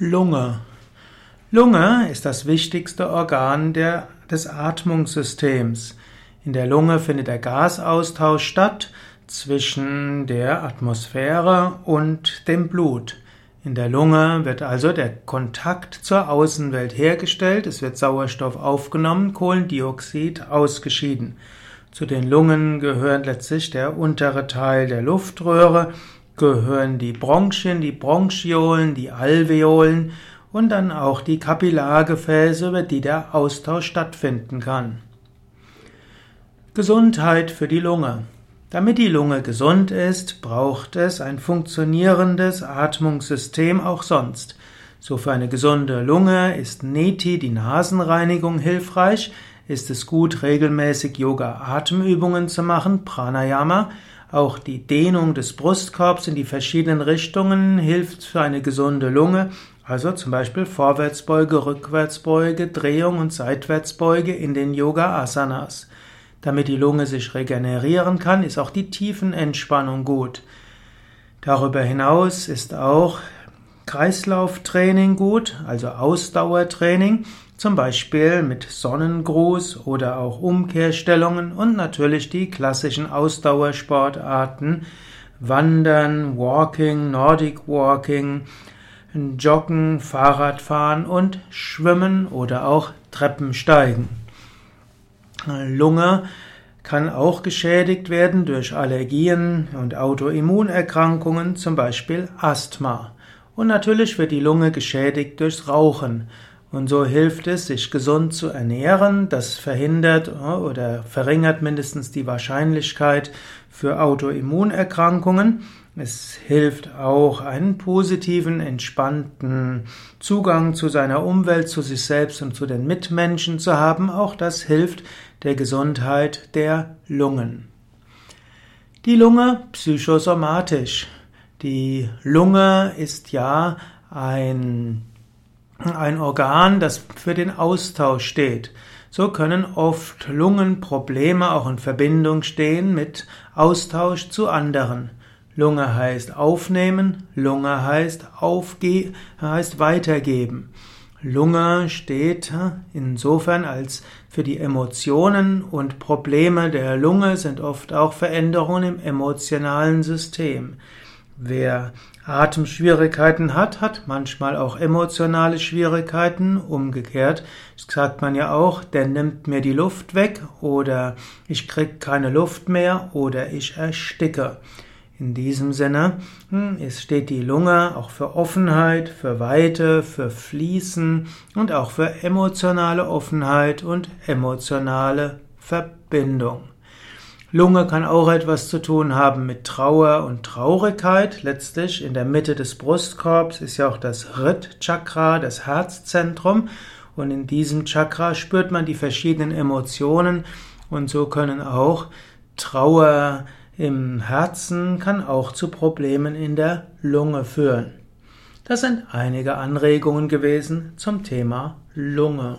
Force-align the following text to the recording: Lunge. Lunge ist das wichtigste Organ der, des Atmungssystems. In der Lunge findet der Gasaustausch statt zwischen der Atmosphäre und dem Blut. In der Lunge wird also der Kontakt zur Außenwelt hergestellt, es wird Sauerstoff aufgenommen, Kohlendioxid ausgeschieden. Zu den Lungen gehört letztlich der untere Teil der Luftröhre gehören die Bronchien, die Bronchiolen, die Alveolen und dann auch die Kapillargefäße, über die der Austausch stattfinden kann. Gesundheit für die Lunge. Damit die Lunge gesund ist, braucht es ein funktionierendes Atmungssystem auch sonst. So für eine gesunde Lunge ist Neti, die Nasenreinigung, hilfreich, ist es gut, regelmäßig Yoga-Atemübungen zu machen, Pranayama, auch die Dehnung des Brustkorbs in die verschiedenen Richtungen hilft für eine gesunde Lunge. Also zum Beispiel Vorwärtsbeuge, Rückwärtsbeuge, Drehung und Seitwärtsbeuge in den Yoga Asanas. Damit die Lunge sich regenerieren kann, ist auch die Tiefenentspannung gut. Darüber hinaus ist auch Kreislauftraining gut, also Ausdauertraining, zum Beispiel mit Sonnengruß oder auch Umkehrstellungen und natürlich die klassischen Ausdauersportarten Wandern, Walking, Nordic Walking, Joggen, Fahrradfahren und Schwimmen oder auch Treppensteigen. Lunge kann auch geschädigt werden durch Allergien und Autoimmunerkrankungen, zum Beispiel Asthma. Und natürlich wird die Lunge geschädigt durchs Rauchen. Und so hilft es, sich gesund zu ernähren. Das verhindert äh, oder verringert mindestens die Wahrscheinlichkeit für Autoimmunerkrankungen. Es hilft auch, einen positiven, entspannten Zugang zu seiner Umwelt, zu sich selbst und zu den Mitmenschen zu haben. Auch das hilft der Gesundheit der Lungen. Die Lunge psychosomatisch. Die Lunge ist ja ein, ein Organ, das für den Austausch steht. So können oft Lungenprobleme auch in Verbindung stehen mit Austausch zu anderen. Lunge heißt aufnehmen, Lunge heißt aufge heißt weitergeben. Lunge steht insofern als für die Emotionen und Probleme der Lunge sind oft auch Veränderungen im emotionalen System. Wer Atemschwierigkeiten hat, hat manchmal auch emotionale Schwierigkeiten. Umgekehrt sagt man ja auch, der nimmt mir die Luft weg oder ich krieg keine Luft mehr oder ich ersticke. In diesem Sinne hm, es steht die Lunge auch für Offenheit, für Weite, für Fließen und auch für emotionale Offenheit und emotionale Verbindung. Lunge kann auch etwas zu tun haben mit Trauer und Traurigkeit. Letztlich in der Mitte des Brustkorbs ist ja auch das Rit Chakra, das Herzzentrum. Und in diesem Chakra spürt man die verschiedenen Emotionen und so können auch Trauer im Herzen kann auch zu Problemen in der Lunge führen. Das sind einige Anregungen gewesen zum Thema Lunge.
Lunge. 0.00 0.60
Lunge 1.50 2.08
ist 2.08 2.24
das 2.24 2.46
wichtigste 2.46 3.10
Organ 3.10 3.72
der, 3.72 4.06
des 4.30 4.46
Atmungssystems. 4.46 5.96
In 6.44 6.52
der 6.52 6.68
Lunge 6.68 7.00
findet 7.00 7.26
der 7.26 7.40
Gasaustausch 7.40 8.46
statt 8.46 8.92
zwischen 9.26 10.28
der 10.28 10.62
Atmosphäre 10.62 11.80
und 11.84 12.46
dem 12.46 12.68
Blut. 12.68 13.16
In 13.64 13.74
der 13.74 13.88
Lunge 13.88 14.44
wird 14.44 14.62
also 14.62 14.92
der 14.92 15.08
Kontakt 15.08 15.94
zur 15.94 16.28
Außenwelt 16.28 16.96
hergestellt, 16.96 17.66
es 17.66 17.82
wird 17.82 17.98
Sauerstoff 17.98 18.54
aufgenommen, 18.54 19.32
Kohlendioxid 19.34 20.48
ausgeschieden. 20.48 21.38
Zu 21.90 22.06
den 22.06 22.30
Lungen 22.30 22.78
gehört 22.78 23.26
letztlich 23.26 23.70
der 23.70 23.98
untere 23.98 24.46
Teil 24.46 24.86
der 24.86 25.02
Luftröhre 25.02 25.92
gehören 26.38 26.98
die 26.98 27.12
Bronchien, 27.12 27.80
die 27.80 27.92
Bronchiolen, 27.92 28.94
die 28.94 29.10
Alveolen 29.10 30.12
und 30.52 30.70
dann 30.70 30.90
auch 30.90 31.20
die 31.20 31.38
Kapillargefäße, 31.38 32.68
über 32.68 32.82
die 32.82 33.00
der 33.00 33.34
Austausch 33.34 33.86
stattfinden 33.86 34.60
kann. 34.60 34.98
Gesundheit 36.74 37.50
für 37.50 37.68
die 37.68 37.80
Lunge. 37.80 38.22
Damit 38.70 38.98
die 38.98 39.08
Lunge 39.08 39.42
gesund 39.42 39.90
ist, 39.90 40.42
braucht 40.42 40.94
es 40.94 41.20
ein 41.20 41.38
funktionierendes 41.38 42.62
Atmungssystem 42.62 43.80
auch 43.80 44.02
sonst. 44.02 44.56
So 45.00 45.16
für 45.16 45.32
eine 45.32 45.48
gesunde 45.48 46.02
Lunge 46.02 46.56
ist 46.56 46.82
Neti, 46.82 47.38
die 47.38 47.50
Nasenreinigung, 47.50 48.58
hilfreich, 48.58 49.32
ist 49.68 49.90
es 49.90 50.06
gut, 50.06 50.42
regelmäßig 50.42 51.18
Yoga-Atemübungen 51.18 52.48
zu 52.48 52.62
machen, 52.62 53.04
Pranayama, 53.04 53.90
auch 54.30 54.58
die 54.58 54.86
Dehnung 54.86 55.34
des 55.34 55.54
Brustkorbs 55.54 56.28
in 56.28 56.34
die 56.34 56.44
verschiedenen 56.44 57.00
Richtungen 57.00 57.78
hilft 57.78 58.24
für 58.24 58.40
eine 58.42 58.60
gesunde 58.60 59.08
Lunge. 59.08 59.50
Also 59.84 60.12
zum 60.12 60.30
Beispiel 60.30 60.66
Vorwärtsbeuge, 60.66 61.64
Rückwärtsbeuge, 61.64 62.66
Drehung 62.66 63.18
und 63.18 63.32
Seitwärtsbeuge 63.32 64.34
in 64.34 64.52
den 64.52 64.74
Yoga 64.74 65.18
Asanas. 65.22 65.88
Damit 66.42 66.68
die 66.68 66.76
Lunge 66.76 67.06
sich 67.06 67.34
regenerieren 67.34 68.18
kann, 68.18 68.42
ist 68.42 68.58
auch 68.58 68.70
die 68.70 68.90
Tiefenentspannung 68.90 70.04
gut. 70.04 70.42
Darüber 71.40 71.80
hinaus 71.80 72.48
ist 72.48 72.74
auch 72.74 73.20
Kreislauftraining 73.86 75.16
gut, 75.16 75.56
also 75.66 75.88
Ausdauertraining, 75.88 77.24
zum 77.58 77.74
Beispiel 77.74 78.42
mit 78.42 78.62
Sonnengruß 78.62 79.86
oder 79.86 80.18
auch 80.18 80.40
Umkehrstellungen 80.40 81.52
und 81.52 81.76
natürlich 81.76 82.30
die 82.30 82.48
klassischen 82.50 83.10
Ausdauersportarten 83.10 84.86
Wandern, 85.40 86.38
Walking, 86.38 87.10
Nordic 87.10 87.66
Walking, 87.66 88.42
Joggen, 89.36 89.98
Fahrradfahren 89.98 91.04
und 91.04 91.40
Schwimmen 91.50 92.28
oder 92.28 92.66
auch 92.66 92.92
Treppensteigen. 93.10 94.08
Lunge 95.46 96.24
kann 96.84 97.08
auch 97.08 97.42
geschädigt 97.42 98.08
werden 98.08 98.44
durch 98.46 98.74
Allergien 98.74 99.68
und 99.78 99.96
Autoimmunerkrankungen, 99.96 101.56
zum 101.56 101.74
Beispiel 101.74 102.28
Asthma. 102.38 103.12
Und 103.56 103.66
natürlich 103.66 104.16
wird 104.18 104.30
die 104.30 104.40
Lunge 104.40 104.70
geschädigt 104.70 105.40
durchs 105.40 105.66
Rauchen. 105.66 106.28
Und 106.70 106.88
so 106.88 107.04
hilft 107.04 107.46
es, 107.46 107.66
sich 107.66 107.90
gesund 107.90 108.34
zu 108.34 108.48
ernähren. 108.48 109.28
Das 109.28 109.54
verhindert 109.54 110.28
äh, 110.28 110.32
oder 110.32 111.02
verringert 111.02 111.62
mindestens 111.62 112.10
die 112.10 112.26
Wahrscheinlichkeit 112.26 113.32
für 113.70 114.00
Autoimmunerkrankungen. 114.02 115.62
Es 115.96 116.34
hilft 116.34 116.94
auch, 116.94 117.40
einen 117.40 117.76
positiven, 117.76 118.60
entspannten 118.60 119.84
Zugang 120.20 120.74
zu 120.74 120.88
seiner 120.88 121.24
Umwelt, 121.24 121.68
zu 121.68 121.82
sich 121.82 122.04
selbst 122.04 122.40
und 122.40 122.54
zu 122.54 122.66
den 122.66 122.86
Mitmenschen 122.86 123.58
zu 123.58 123.76
haben. 123.76 124.08
Auch 124.08 124.36
das 124.36 124.62
hilft 124.62 125.02
der 125.42 125.56
Gesundheit 125.56 126.54
der 126.54 126.96
Lungen. 127.08 127.68
Die 129.06 129.16
Lunge 129.16 129.62
psychosomatisch. 129.72 131.08
Die 131.62 132.08
Lunge 132.22 132.92
ist 132.96 133.32
ja 133.32 133.78
ein, 134.10 135.02
ein 135.78 136.18
Organ, 136.18 136.80
das 136.80 137.04
für 137.16 137.34
den 137.34 137.50
Austausch 137.50 138.26
steht. 138.26 138.72
So 139.10 139.30
können 139.30 139.64
oft 139.64 140.28
Lungenprobleme 140.28 141.50
auch 141.50 141.68
in 141.68 141.78
Verbindung 141.78 142.42
stehen 142.42 142.94
mit 142.94 143.26
Austausch 143.54 144.28
zu 144.28 144.48
anderen. 144.48 145.10
Lunge 145.56 145.94
heißt 145.94 146.36
aufnehmen, 146.36 147.26
Lunge 147.34 147.82
heißt 147.82 148.28
aufge 148.38 149.12
heißt 149.40 149.78
weitergeben. 149.78 150.70
Lunge 151.20 151.88
steht 151.88 152.52
insofern 152.92 153.64
als 153.64 154.04
für 154.28 154.44
die 154.44 154.58
Emotionen 154.58 155.62
und 155.62 155.98
Probleme 155.98 156.70
der 156.70 156.96
Lunge 156.96 157.36
sind 157.36 157.60
oft 157.60 157.92
auch 157.92 158.12
Veränderungen 158.12 158.84
im 158.84 159.00
emotionalen 159.00 160.04
System. 160.04 160.76
Wer 161.40 161.92
Atemschwierigkeiten 162.26 163.54
hat, 163.54 163.80
hat 163.80 164.02
manchmal 164.06 164.56
auch 164.56 164.76
emotionale 164.76 165.60
Schwierigkeiten. 165.60 166.56
Umgekehrt 166.56 167.44
sagt 167.76 168.22
man 168.22 168.34
ja 168.34 168.52
auch, 168.52 168.82
der 168.82 169.06
nimmt 169.06 169.46
mir 169.46 169.60
die 169.60 169.72
Luft 169.72 170.16
weg 170.16 170.42
oder 170.60 171.14
ich 171.46 171.68
krieg 171.68 172.00
keine 172.00 172.28
Luft 172.28 172.68
mehr 172.68 173.10
oder 173.12 173.52
ich 173.52 173.76
ersticke. 173.76 174.56
In 175.20 175.32
diesem 175.32 175.72
Sinne 175.72 176.18
hm, 176.50 176.78
es 176.80 177.02
steht 177.02 177.30
die 177.30 177.42
Lunge 177.42 177.96
auch 177.96 178.10
für 178.10 178.34
Offenheit, 178.34 179.08
für 179.08 179.38
Weite, 179.38 180.02
für 180.02 180.30
Fließen 180.30 181.28
und 181.54 181.70
auch 181.70 181.92
für 181.92 182.24
emotionale 182.24 183.08
Offenheit 183.08 183.84
und 183.84 184.10
emotionale 184.26 185.38
Verbindung. 185.56 186.62
Lunge 187.50 187.86
kann 187.86 188.04
auch 188.04 188.30
etwas 188.30 188.68
zu 188.68 188.78
tun 188.78 189.14
haben 189.14 189.46
mit 189.46 189.64
Trauer 189.64 190.26
und 190.26 190.42
Traurigkeit. 190.42 191.42
Letztlich 191.42 192.04
in 192.04 192.12
der 192.12 192.26
Mitte 192.26 192.54
des 192.54 192.74
Brustkorbs 192.74 193.62
ist 193.62 193.78
ja 193.78 193.88
auch 193.88 193.96
das 193.96 194.38
Rit 194.38 194.80
Chakra, 194.80 195.38
das 195.38 195.66
Herzzentrum. 195.66 196.68
Und 197.16 197.30
in 197.30 197.46
diesem 197.46 197.86
Chakra 197.86 198.34
spürt 198.34 198.70
man 198.70 198.84
die 198.84 198.94
verschiedenen 198.94 199.50
Emotionen 199.50 200.44
und 200.90 201.08
so 201.08 201.24
können 201.26 201.62
auch 201.62 202.08
Trauer 202.58 203.46
im 203.78 204.20
Herzen 204.20 204.98
kann 204.98 205.24
auch 205.24 205.52
zu 205.52 205.68
Problemen 205.68 206.34
in 206.34 206.54
der 206.54 206.88
Lunge 207.00 207.44
führen. 207.44 207.94
Das 208.64 208.82
sind 208.82 209.04
einige 209.12 209.56
Anregungen 209.56 210.28
gewesen 210.28 210.92
zum 210.96 211.22
Thema 211.24 211.78
Lunge. 211.94 212.58